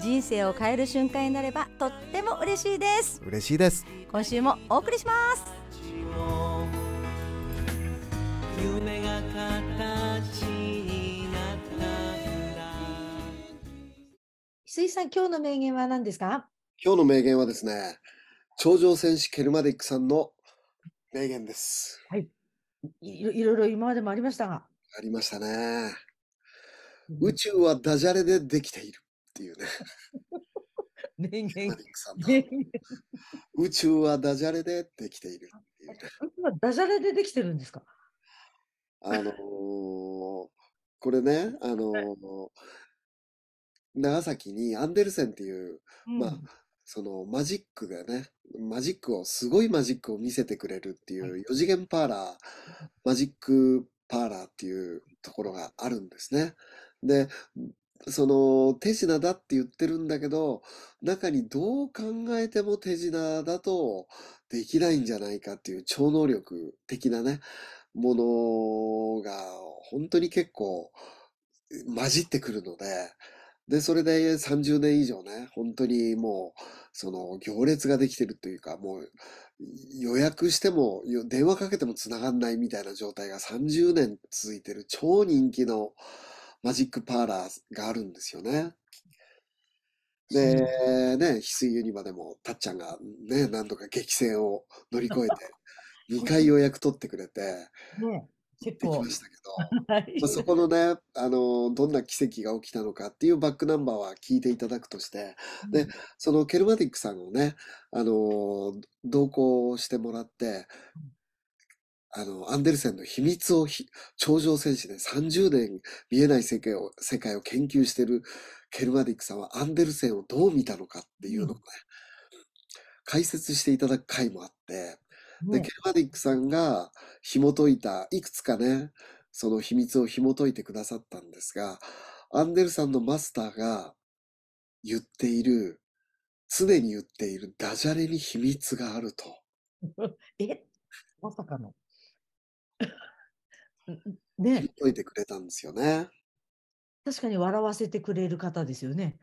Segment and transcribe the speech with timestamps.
[0.00, 3.22] 人生を変える瞬間になればとっても嬉しいです。
[3.24, 3.86] 嬉しいです。
[4.10, 5.44] 今週もお送りします。
[8.62, 11.78] 夢が形になったん
[12.56, 12.62] だ
[14.66, 16.48] 翡翠さん、今日の名言は何ですか？
[16.82, 17.98] 今日の名言はですね
[18.58, 20.32] 頂上戦士ケルマディックさんの
[21.12, 22.00] 名言です。
[23.00, 23.24] い。
[23.24, 24.66] ろいろいろ今までもありましたが。
[24.96, 25.92] ありましたね。
[27.20, 29.00] 宇宙はダジャレでできている
[29.34, 29.66] っていうね。
[31.18, 31.76] 名言。
[33.58, 35.98] 宇宙はダジャレでできているっていうね。
[36.38, 37.84] 今ダジャレでできてるんですか？
[39.00, 39.34] あのー
[41.00, 42.48] これね、あのー
[43.96, 46.40] 長崎にアンデルセンっていう、まあ、
[46.84, 48.28] そのマジックでね、
[48.58, 52.36] マジックを、すごいマジックを見せてくれるっていう4次元パーラー、
[53.04, 56.54] マジックパーラーっていうところがあるんですね。
[57.02, 57.28] で、
[58.08, 60.62] その手品だって言ってるんだけど、
[61.02, 62.02] 中にどう考
[62.38, 64.06] えても手品だと
[64.50, 67.40] できないんじゃないかっていう超能力的なね、
[67.94, 69.32] ものが
[69.90, 70.90] 本当に結構
[71.94, 72.86] 混じってくるので、
[73.68, 76.60] で、それで30年以上ね、本当にもう、
[76.92, 79.10] その行列ができてるというか、もう
[79.98, 85.92] 予約しても、電話かけても繋がんないみたいな状態が30年続いてる超人気の
[86.64, 88.72] マジックパーラーがあるんですよね。
[90.30, 90.54] で、
[91.18, 92.96] ね、翡翠ユニバでも、たっちゃんが
[93.28, 95.54] ね、何度か激戦を乗り越えて、
[96.10, 97.68] 2回予約取ってくれて、
[98.00, 98.26] ね
[98.60, 99.02] 結でき構。
[99.02, 99.52] ましたけど、
[99.92, 100.20] はい。
[100.20, 105.36] まあ、そこのね、あの、どんな奇跡が起きたのかっていうバックナンバーは聞いていただくとして、
[105.70, 105.86] で、
[106.16, 107.56] そのケルマティックさんをね、
[107.90, 108.72] あの、
[109.04, 110.66] 同行してもらって、
[112.16, 115.80] あの、アンデルセンの秘密をひ頂上戦士で30年
[116.10, 118.22] 見えない世界を、世界を研究してる
[118.70, 121.62] ケルマティックさんはアンデルセンをどう見たのかっていうのをね、
[123.04, 124.98] 解説していただく回もあって、
[125.50, 126.90] で、ねケルマディックさんが
[127.22, 128.92] 紐解いた、いくつかね、
[129.32, 131.78] その秘密を紐解いてくださったんですが、
[132.32, 133.94] アンデルさんのマスターが
[134.84, 135.80] 言っている、
[136.48, 139.24] 常に言っているダジャレに秘密があると。
[140.38, 140.64] え？
[141.20, 141.74] まさかの。
[144.38, 146.08] ね紐解いてくれたんですよね。
[147.04, 149.18] 確かに笑わせてくれる方ですよね。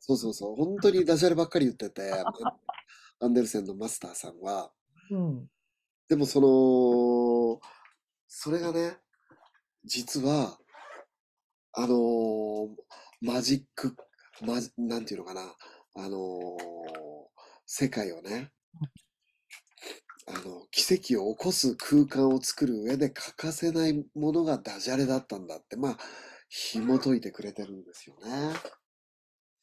[0.00, 0.56] そうそうそう。
[0.56, 2.10] 本当にダジャレばっかり言ってて、
[3.20, 4.72] アンデルセンのマスターさんは。
[5.10, 5.50] うん。
[6.08, 7.60] でもその、
[8.26, 8.98] それがね、
[9.84, 10.58] 実は、
[11.72, 12.76] あのー
[13.22, 13.94] マジック、
[14.40, 15.54] マジ、なんていうのかな、
[15.94, 16.60] あのー
[17.66, 18.50] 世界をね、
[20.32, 25.98] あの、奇跡を起こす空間を作る上で欠かせないものがダジャレだったんだって、まあ、
[26.48, 28.54] 紐解いてくれてるんですよね。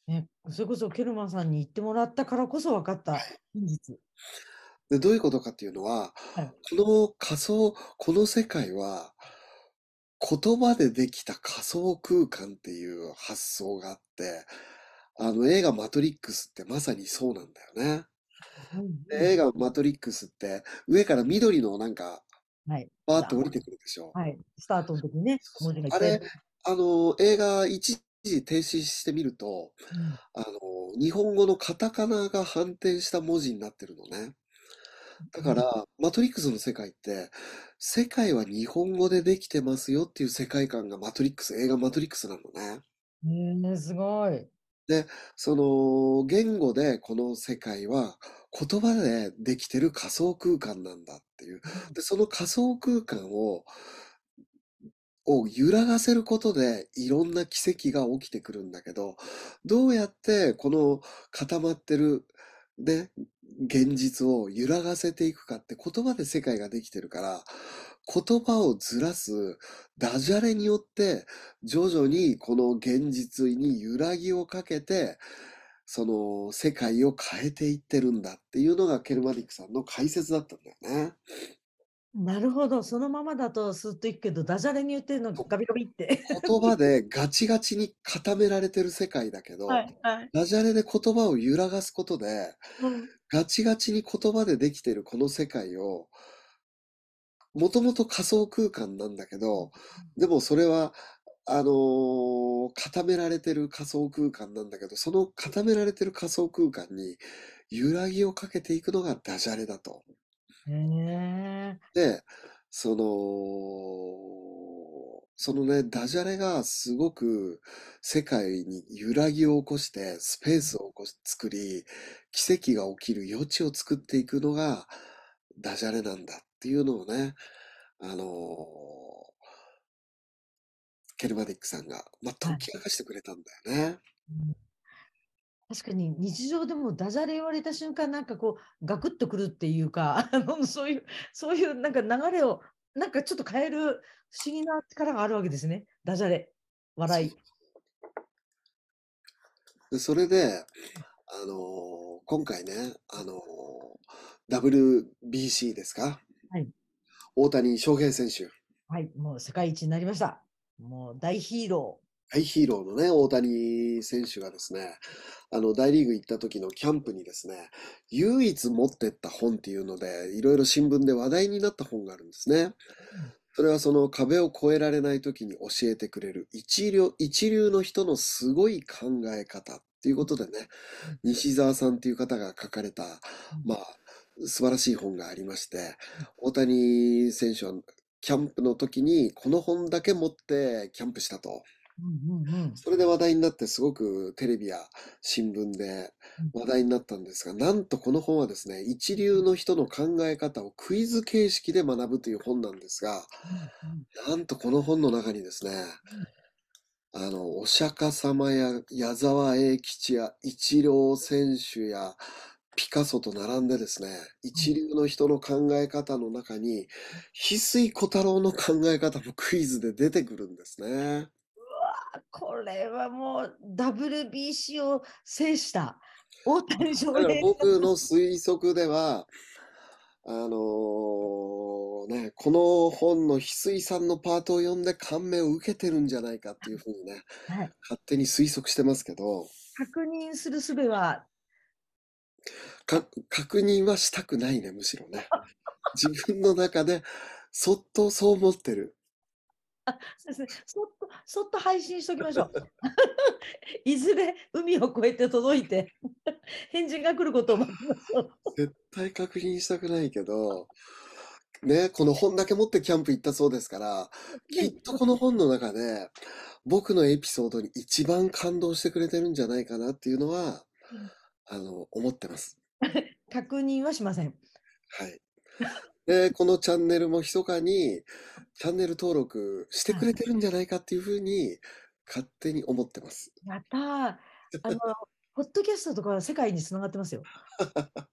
[0.06, 3.18] ね、それこそケルマンさんに言ってもらったからこそ分かった
[3.54, 3.98] 真実。
[4.90, 9.12] で、どういうことかっていうのは、はいこの仮想、この世界は、
[10.20, 14.44] 言葉でできた仮想空間っていう発想があって、
[15.20, 18.04] あの映画マトリックスってまさにそうなんだよね。
[19.08, 22.22] で映画マトリックスって上から緑のなんか
[22.68, 22.88] はい。
[23.06, 24.12] バーッと降りてくるでしょ。
[24.12, 24.38] はい。
[24.58, 26.20] スタートの時にね、文字があれ、
[26.64, 34.34] あの映画一時停止してみると、うんあの日本語のカタカナが反転した文字になってるのね。
[35.32, 37.30] だから、マトリックスの世界って、
[37.78, 42.82] 世界は日本語でできてますよっていう世界観がマトリックス、映画マトリックスなのね。
[43.22, 44.48] ねえすごい。
[45.36, 48.18] その、言語でこの世界は
[48.52, 51.60] 言葉でできてる仮想空間なんだっていう。
[51.92, 53.64] で、その仮想空間を、
[55.26, 59.16] を揺らがせることでいろんな奇跡が起きてくるんだけど、
[59.64, 61.00] どうやってこの
[61.30, 62.24] 固まってる
[62.78, 63.10] ね、
[63.66, 67.44] 現実を揺らがせていくかって言葉で世界ができてるから、
[68.12, 69.58] 言葉をずらす
[69.98, 71.26] ダジャレによって
[71.62, 75.18] 徐々にこの現実に揺らぎをかけて、
[75.90, 81.14] その世界を変えていってるんだっていうのがケルマディックさんの解説だったんだよね。
[82.14, 82.82] なるほど。
[82.82, 86.24] そのままだとスッといくけど、ダジャレに言ってるのガビガビって。
[86.28, 90.30] 言葉でガチガチに固められてる世界だけど、はいはい。
[90.32, 96.08] ダジャレで言葉を揺らがすことで、うんガチガチに言葉でできてるこの世界を、
[97.54, 99.70] もともと仮想空間なんだけど、
[100.16, 100.94] でもそれは、
[101.48, 107.16] あのー固められてる仮想空間なんだけど、その固められてる仮想空間に
[107.70, 110.04] 揺らぎをかけていくのがダジャレだと。
[110.66, 111.80] へえ。
[111.94, 112.22] で、
[112.70, 113.04] その、
[115.36, 117.60] そのね、ダジャレがすごく
[118.02, 121.84] 世界に揺らぎを起こして、スペースを起こし作り、
[122.32, 124.86] 奇跡が起きる余地を作っていくのが
[125.58, 127.34] ダジャレなんだっていうのをね、
[128.00, 128.26] あの
[131.18, 133.98] ケルマディックさんが、まあ、解き明かしてくれたんだよね。
[134.30, 134.56] うん。
[135.68, 141.04] 確かに日常でもダジャレ言われた瞬間なんかこうガクッとくるっていうか あのそういう
[141.34, 142.62] そういうなんか流れを
[142.94, 144.00] なんかちょっと変える
[144.30, 145.84] 不思議な力があるわけですね。
[146.04, 146.50] ダジャレ。
[146.96, 147.36] 笑い。
[149.90, 150.64] で、それで、
[151.26, 156.20] あのー今回ね、あのー WBC ですか？
[156.50, 156.70] はい。
[157.36, 158.48] 大谷翔平選手、
[158.88, 159.10] はい。
[159.16, 160.42] もう世界一になりました。
[160.78, 164.98] もう大ヒーロー大ヒーローのね、大谷選手がですね、
[165.50, 167.70] あの、大リーグ行った時のキャンプにですね、
[168.10, 172.74] 唯一持ってった本っていうので、いろいろ新聞で話題になった本があるんですね。
[173.54, 180.68] それはその壁を越えられない時に教えてくれる一流、一流の人のすごい考え方っていうことでね、
[181.24, 183.04] 西澤さんっていう方が書かれた、
[183.64, 183.78] まあ、
[184.46, 185.96] 素晴らしい本がありまして、
[186.36, 187.72] 大谷選手は
[188.20, 191.62] キャンプの時にこの本だけ持ってキャンプしたと。
[191.66, 191.78] ー。
[192.00, 194.78] うんうんうんそれで話題になってすごくテレビや
[195.20, 196.12] 新聞で
[196.52, 203.26] 話題になったんですが、なんとこの本はですね、一流の人の考え方をクイズ形式で学ぶという本なんですが、
[204.28, 205.72] なんとこの本の中にですね、
[207.12, 212.14] あの、お釈迦様や矢沢永吉や一郎選手や
[212.78, 214.08] ピカソと並んでですね、
[214.40, 216.86] 一流の人の考え方の中に、
[217.34, 221.26] 翡翠小太郎の考え方もクイズで出てくるんですね。
[222.30, 225.98] これはもう WBC を制した。
[226.46, 227.40] 大谷翔平。
[227.42, 229.26] 僕の推測では、
[230.24, 237.72] あのーね、この本の翡翠さんのパートを読んで感銘を受けてるんじゃないかっていうふうにね、はい。
[237.82, 239.48] 勝手に推測してますけど、
[239.78, 241.27] 確認する術はか、
[243.28, 245.26] 確認はしたくないね、むしろね。
[245.94, 247.02] 自分の中で、
[247.52, 248.94] そっとそう思ってる。
[250.18, 252.52] そうですね、そっとそっと配信しておきましょう。
[253.84, 255.94] いずれ海を越えて届いて
[256.70, 258.32] 返事が来ることを待ちましょう。
[258.56, 260.68] 絶対確認したくないけど、
[261.62, 264.10] ね、この本だけ持ってキャンプ行ったそうですから、
[264.52, 266.10] きっとこの本の中で、
[266.64, 271.10] 僕のエピソードに一番感動してくれてるんじゃないかなっていうのはうん、
[271.50, 272.58] あの、思ってます。
[273.32, 274.34] 確認はしません。
[274.88, 275.20] はい。
[276.06, 278.02] で、このチャンネルも密かに、
[278.54, 281.58] チャンネル登録してくれてるんじゃないかっていうふうに、
[282.06, 283.32] 勝手に思ってます。
[283.46, 283.80] やったー。
[283.80, 284.18] あ
[284.70, 284.78] の、
[285.34, 287.22] ポッドキャストとかは世界につながってますよ。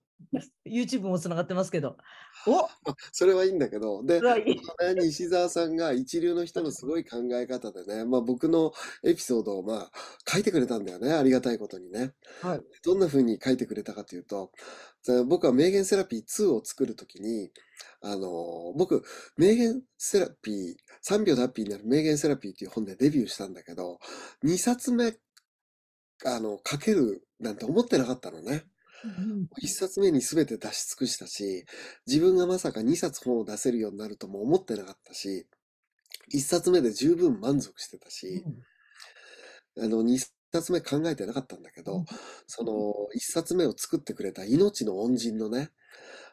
[0.65, 1.97] YouTube もつながってますけど。
[2.47, 2.67] お
[3.12, 4.45] それはいいんだけど、でそ、れはいい。
[4.45, 4.62] ね、
[5.01, 8.73] 西澤さんが一流の人のすごい考え方でね、まあ僕の
[9.03, 9.91] エピソードをまあ
[10.27, 11.13] 書いてくれたんだよね。
[11.13, 12.13] ありがたいことにね。
[12.41, 12.62] はい。
[12.83, 14.51] どんな風に書いてくれたかというと、
[15.06, 17.51] で僕は名言セラピー2を作るときに、
[18.01, 19.04] あの、僕、
[19.37, 23.99] 名言セラピー、3秒でハッピーになる名言セラピーっていう本でデビューしたんだけど、
[24.44, 25.18] 2冊目、
[26.25, 28.66] あの、書けるなんて思ってなかったのね。
[29.06, 29.47] うん。
[29.57, 31.66] 一冊目に全て出し尽くしたし、
[32.07, 35.47] 自分がまさか2冊本を出せるようになるとも思ってなかったし、
[36.30, 38.44] 一冊目で十分満足してたし、
[39.78, 40.19] あの、二
[40.52, 42.06] 冊目考えてなかったんだけど、
[42.47, 45.71] その一冊目を作ってくれた命の恩人のね、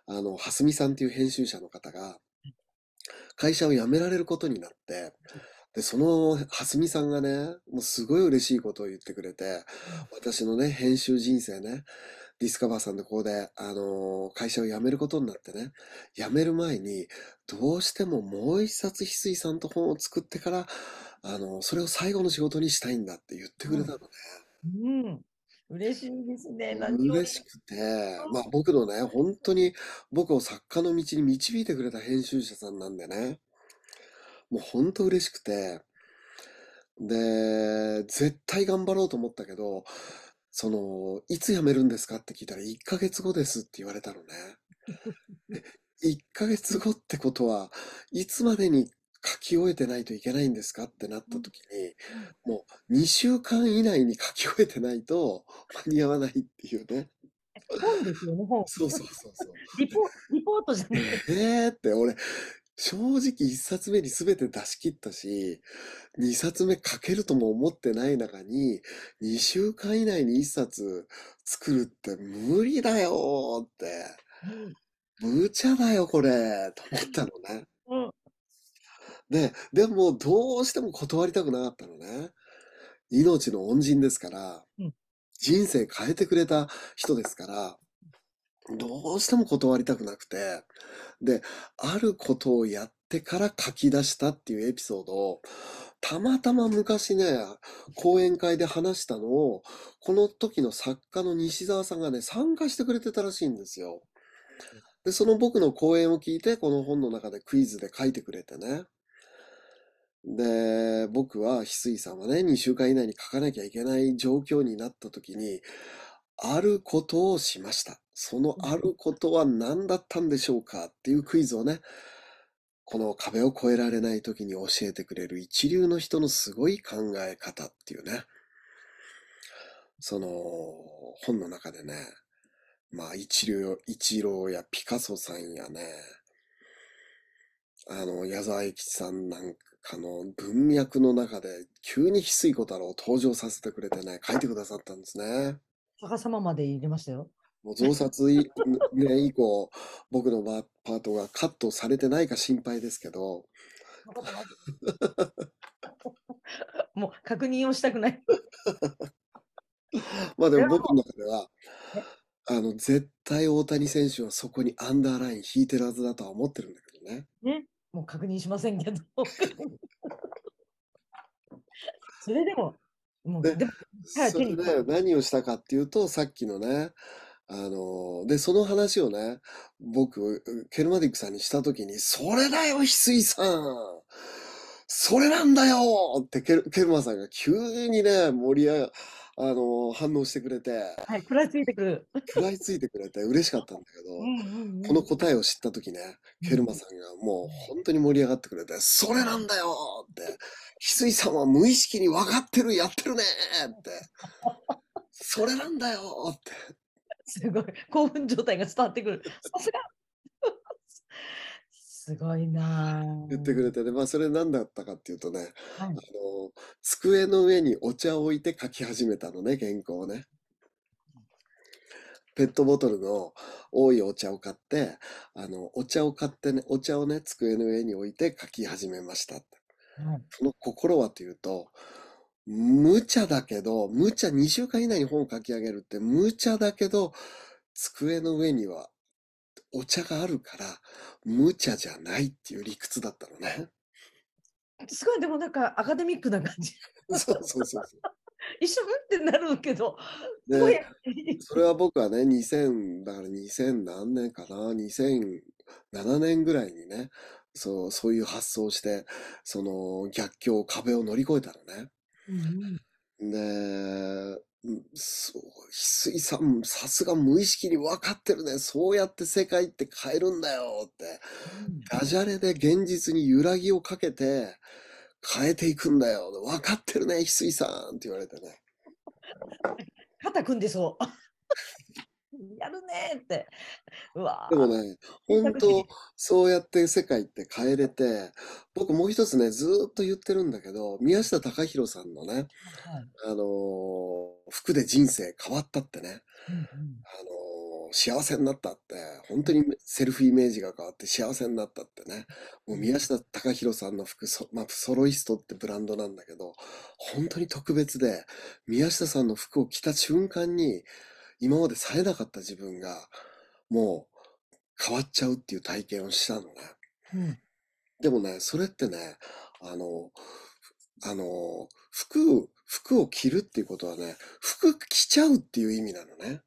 [0.06, 2.18] あの、蓮見さんっていう編集者の方が、
[3.36, 5.12] 会社を辞められることになって、
[5.74, 9.64] で、その蓮見さんがね、もうすごい嬉しいことを言ってくれて、
[10.12, 11.84] 私のね、編集人生ね、
[12.38, 15.72] ディスカバーさんのここで、あのー会社を辞めることになってね、
[16.14, 17.06] 辞める前に、
[17.46, 20.66] どうしてももう一冊翡翠さんと本を作ってから、
[21.22, 24.04] あのーそれを最後の仕事にしたいんだって言ってくれたのね。
[24.64, 25.20] うん。
[25.70, 26.76] 嬉しいですね。
[26.98, 27.74] 嬉しくて、
[28.30, 29.72] まあ僕のね、本当に
[30.10, 33.40] 僕を作家の道に導いてくれた編集者さんなんでね、
[34.50, 35.80] もう本当嬉しくて、
[37.00, 39.84] で、絶対頑張ろうと思ったけど、
[40.52, 44.26] その、いつ辞めるんですかって聞いたら1ヶ月後ですって言われたのね。
[46.00, 47.72] で1ヶ月後ってことは、
[48.12, 48.90] いつまでに
[49.24, 51.94] 書き終えてないといけないんですかってなった時に、
[52.44, 55.46] もう2週間以内に書き終えてないと
[55.86, 57.10] 間に合わないっていうね。
[57.80, 58.64] 本ですよね、本。
[58.66, 59.52] そうそうそうそう。
[59.78, 61.32] リポリポートじゃなくて。
[61.32, 62.14] えーって俺、
[62.76, 65.60] 正直一冊目に全て出し切ったし、
[66.18, 68.80] 二冊目書けるとも思ってない中に、
[69.20, 71.06] 二週間以内に一冊
[71.44, 74.04] 作るって無理だよーって、
[75.20, 77.64] 無茶だよこれ、と思ったのね。
[77.88, 78.10] うん。
[79.30, 82.30] で、でもどうしても断りたくなかったのね。
[83.10, 84.94] 命の恩人ですからうん、
[85.38, 87.78] 人生変えてくれた人ですから、
[88.78, 90.62] どうしても断りたくなくて、
[91.22, 91.40] で、
[91.78, 95.42] あることをやってから書き出したっていうエピソードを、
[96.00, 97.38] たまたま昔ね、
[97.94, 99.62] 講演会で話したのを、
[100.00, 104.02] この時の作家の西澤さんがね、参加してくれてたらしいんですよ。
[105.04, 108.84] で、その僕の講演を聞いて、この本の中でクイズで書いてくれてね。
[110.24, 115.60] で、僕は、翡翠さんはね、2週間以内に書かなきゃいけない状況になった時に、
[116.36, 118.01] あることをしました。
[118.14, 121.80] そのあることは何だったんでしょうかっていうクイズをね、
[122.84, 128.24] この壁を越えられない時に教えてくれる一流の人のすごい考え方っていうね。
[129.98, 130.28] その
[131.24, 131.94] 本の中でね、
[132.90, 135.86] まあ一流、一郎やピカソさんやね、
[137.88, 145.56] あの、矢沢永吉さんなんかの文脈の中で急に翡翠小太郎を登場させてくれてね、書いてくださったんですね。
[146.00, 147.30] 逆さままで入れましたよ。
[147.62, 148.38] もう増刷い、
[148.92, 149.70] ね、以降、
[150.10, 153.44] 僕のバパートがカットされてないか心配ですけど、
[156.94, 158.22] もう確認をしたくない。
[160.36, 161.48] まあででもも僕の中では、
[162.46, 167.26] あの、絶対大谷選手はそこにアンダーライン引いてるはずだとは思ってるんだけどね。
[167.42, 167.66] ね？
[167.92, 168.96] もう確認しませんけど。
[172.22, 172.74] それでも、
[173.24, 173.70] もう、ででも、
[174.16, 174.38] はいそ
[174.84, 176.90] 何をしたかっていうと、さっきのね、
[177.54, 179.38] あの、で、その話をね、
[179.78, 183.62] 僕、ケルマディックさんにしたときに、それだよ、翡翠さん。
[184.86, 185.78] それなんだよ
[186.24, 187.52] ってケル、ケルマさんが急
[187.88, 188.90] にね、盛り上が、
[189.36, 190.70] あの、反応してくれて、
[191.06, 192.06] はい、食らいついてくる。
[192.28, 194.82] 食らいついてくれて嬉しかったんだけど、うんうんうん。
[194.86, 195.98] この答えを知ったときね、
[196.48, 200.36] ケルマさんがもう本当に盛り上がってくれて、それなんだよって、翡
[200.80, 203.22] 翠さんは無意識に分かってる、やってるね
[203.66, 203.90] って、
[205.12, 206.81] それなんだよって。
[207.32, 207.64] すごい。
[207.90, 209.22] 興奮状態が伝わってくる。
[209.24, 209.80] さすが
[211.72, 213.28] すごいなぁ。
[213.28, 215.98] 言ってくれてね、まあそれ何だったかっていうとね、はいあの、
[216.82, 220.26] 机の上にお茶を置いて書き始めたのね、原稿をね。
[222.34, 223.34] ペットボトルの
[223.70, 224.98] 多いお茶を買って、
[225.34, 229.46] あの、お茶を買ってね、お茶をね、机の上に置いて書き始めましたって。
[230.02, 231.68] はいその心はというと、
[232.46, 237.12] 無茶だけど、無茶2週間以内に本を書き上げるって無茶だけど、
[237.74, 238.88] 机の上には
[239.72, 240.66] お茶があるから、
[241.24, 243.68] 無茶じゃないっていう理屈だったのね。
[244.88, 246.72] すごい、でもなんかアカデミックな感じ。
[247.10, 247.98] そうそうそうそ
[248.60, 249.96] 一緒うんってなるけど、
[250.48, 250.58] う。
[250.58, 257.10] どうやで、それは僕はね、2000、だから2000何年かな、2007年ぐらいにね、
[257.54, 259.06] そう、そういう発想をして、
[259.44, 261.90] その逆境、壁を乗り越えたのね。
[263.18, 268.58] で、うんそう、翡翠さん、さすが無意識に分かってるね。
[268.58, 271.20] そうやって世界って変えるんだよって。
[271.90, 274.56] ダジャレで現実に揺らぎをかけて
[275.34, 276.30] 変えていくんだよ。
[276.44, 278.60] 分かってるね、翡翠さんって言われてね。
[280.22, 281.04] 肩組んでそう。
[282.58, 283.46] やるねーって。
[284.14, 288.32] うわでもーね、本当そうやって世界って変えれて、
[288.74, 292.46] 僕もう一つね、ずーっと言ってるんだけど、宮下隆弘さんのね、はい
[293.26, 296.20] あのー服で人生変わったってね。
[296.48, 297.52] うんうんあのー
[297.92, 298.94] 幸せになったって、
[299.28, 302.26] 本当にセルフイメージが変わって幸せになったってね。
[302.66, 306.54] もう宮下隆弘さんの服、そまあ、ソロイストってブランドなんだけど、
[306.96, 308.24] 本当に特別で、
[308.66, 310.82] 宮下さんの服を着た瞬間に、
[311.42, 313.08] 今まで冴えなかった自分が、
[313.68, 316.46] もう変わっちゃうっていう体験をしたのね。
[317.14, 317.38] うん
[318.00, 319.16] でもね、それってね、
[319.60, 320.10] あの、
[321.00, 326.42] ふあの、服、服を着るっていうことはね、服着ちゃうっていう意味なのね。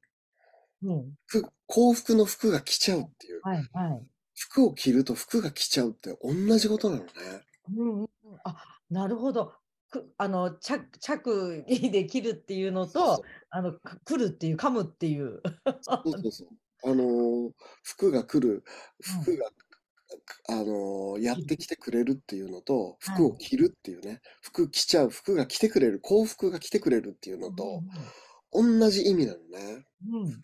[0.84, 3.42] うんふ幸福の服が着ちゃうっていう。
[3.42, 4.06] はいはい。
[4.34, 7.12] 服を着ると服が着ちゃうって同じことなのね。
[7.78, 8.08] うん
[8.44, 8.56] あ
[8.90, 9.54] なるほど。
[9.90, 15.42] くあの着着衣で切るっていうのと、あのく来るっていう噛むっていう。
[15.82, 16.48] そうそうそう。
[16.84, 17.52] あのー
[17.84, 18.64] 服が来る、
[19.02, 19.48] 服が、
[20.50, 27.82] あのーやってきてくれるっていうのと、はい服を着るっていうね、服着ちゃう、服が来てくれる、幸福が来てくれるっていうのと、
[28.52, 29.86] 同じ意味なのね。
[30.12, 30.42] うんうん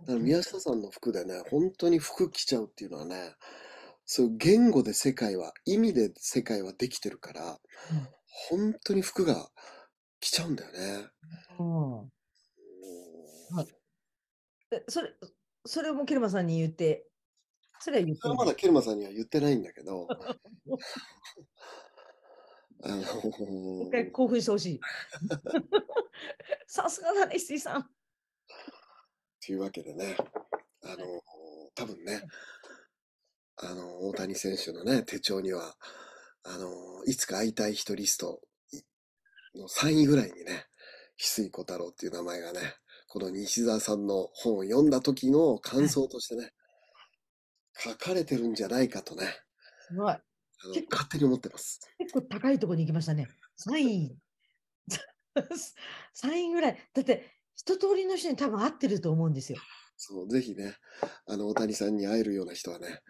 [0.00, 3.34] だから宮下さんの服でね、本当に服着ちゃうっていうのはね、
[4.06, 7.58] そう言語で世界は、意味で世界はできてるから、うん
[8.48, 9.48] 本当に服が
[10.18, 11.06] 着ちゃうんだよね。
[11.58, 12.08] うんうん
[14.72, 15.14] えそれ、
[15.64, 17.06] それもケルマさんに言って、
[17.78, 20.08] それは言ってないそれはまだケルマさんには言ってないんだけど、
[22.82, 23.02] あの
[23.86, 24.80] 一回興奮してほしい。
[26.66, 27.88] さすがだね、石井さん。
[29.46, 30.16] というわけでね、
[30.82, 31.22] あの、
[31.74, 32.22] 多分ね、
[33.56, 35.76] あの、大谷選手のね、手帳には、
[36.42, 38.40] あの、いつか会いたい人リスト
[39.54, 40.66] の3位ぐらいにね、
[41.18, 42.76] 翡翠小太郎っていう名前がね、
[43.08, 46.52] この西澤さんの本を読んだ時の感想としてね、
[47.76, 49.26] 書かれてるんじゃないかとね、
[49.88, 50.12] すごい。
[50.12, 50.20] あ
[50.66, 51.80] の結構勝手に思ってます。
[51.98, 53.28] 結構高いところに行きましたね。
[53.68, 54.18] 3位。
[56.14, 56.90] 3位ぐらい。
[56.92, 59.58] だって、一通りの人に多分合ってると思うんですよ。
[59.96, 60.76] そう、ぜひね、
[61.26, 63.00] あの、大谷さんに会えるような人はね、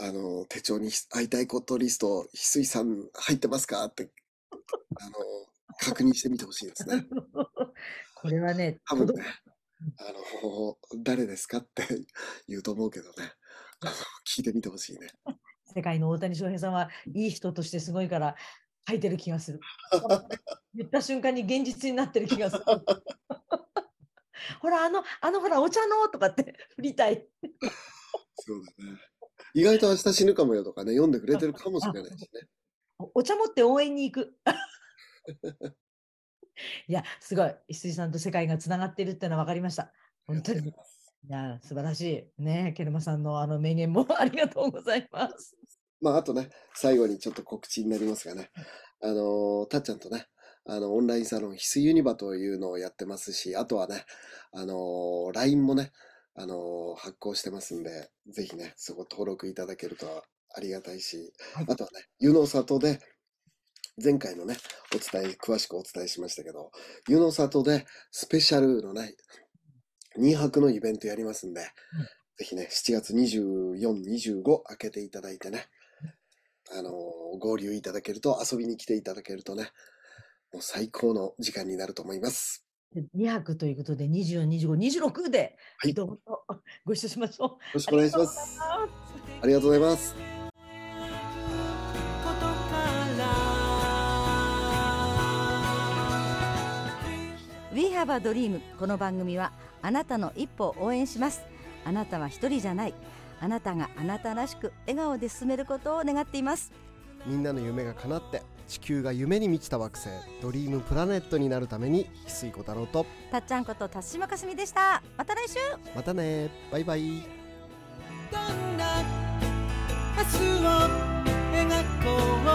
[0.00, 3.84] あの、手帳に会いたいことリスト、翡翠さん入ってますか？
[3.84, 4.10] って、
[5.00, 5.12] あの、
[5.78, 7.04] 確認してみてほしいですね。
[8.14, 9.24] これはね、多分ね
[9.98, 11.58] あの、誰ですか？
[11.58, 11.82] って
[12.48, 13.32] 言うと思うけどね、
[13.80, 13.92] あの、
[14.26, 15.08] 聞いてみてほしいね。
[15.74, 18.36] 世界の大谷翔平さんはいい人としてすごいから
[18.88, 19.60] 書いてる気がする。
[20.74, 22.64] 言った瞬間に現実になってる気がする。
[24.60, 27.26] ほら、あの、あのほら、お茶のとかって 振りたい。
[28.36, 28.98] そうだね。
[29.54, 32.28] 意外と明日死ぬかもよとかね、読んでくれてるかもしれないしね。
[32.98, 34.38] おお茶持って応援に行く。
[36.88, 37.54] いや、すごい。
[37.68, 39.92] 石井さんと世界がつながっているっていうのは分かりました。
[40.26, 40.68] 本当に。
[40.68, 40.72] い
[41.28, 42.42] や、素晴らしい。
[42.42, 45.56] ねケルマさんのあの名言もありがとうございます。
[46.00, 48.50] まあ、あとね、最後にちょっと告知になりますがね、
[49.02, 50.26] あのーたっちゃんとね、
[50.68, 54.04] あの、オンラインサロン、翡翠ユニバというのをやってますし、あとはね、
[54.52, 55.92] あのー LINE もね、
[56.34, 61.66] あのー発行してますんで、ぜひね、そこ登録いただけるとありがたいし、はい。
[61.68, 63.00] あとはね、湯の里で、
[64.02, 64.56] 前回のね、
[64.94, 66.70] お伝え、詳しくお伝えしましたけど、
[67.08, 69.14] 湯の里でスペシャルのね、
[70.18, 71.60] 2泊のイベントやりますんで、
[72.38, 75.66] ぜひね、7月24、25開けていただいてね、
[76.76, 76.92] あのー
[77.38, 79.70] 合流いただけると、遊びに来ていただけるとね、
[80.56, 82.64] もう最高の時間になると思います。
[83.14, 86.18] 2泊ということで、24、25、26で、はいどうぞ
[86.86, 87.48] ご一緒しましょう。
[87.48, 88.58] よろしくお願いします。
[88.62, 88.88] あ
[89.46, 90.14] りがとうございます。
[90.14, 90.20] こ
[92.32, 92.46] とか
[93.18, 93.26] ら
[97.74, 101.42] We have a dream この番組はあなたの一歩を応援します
[101.84, 102.94] あなたは一人じゃない
[103.40, 106.72] あなたがあなたらしく笑顔で進めることを願っています
[107.26, 110.08] みんなの夢が叶って、地球が夢に満ちた惑星、
[110.42, 115.02] ドリームプラネットになるために、翡翠小太郎と、たっちゃんこと辰島かすみでした。
[115.16, 115.54] また来週。
[115.94, 116.50] またね。
[116.70, 117.22] バイバイ。
[118.30, 119.02] どんな
[120.16, 120.68] 明日を
[121.52, 121.68] 描
[122.04, 122.06] こ
[122.42, 122.46] う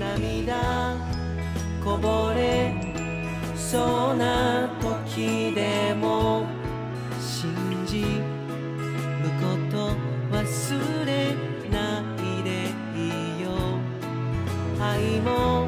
[0.00, 0.96] 涙
[1.84, 2.72] こぼれ
[3.54, 6.44] そうな時でも
[7.20, 7.54] 信
[7.86, 8.06] じる
[9.40, 9.76] こと
[10.36, 11.09] 忘れ
[15.20, 15.59] anymore.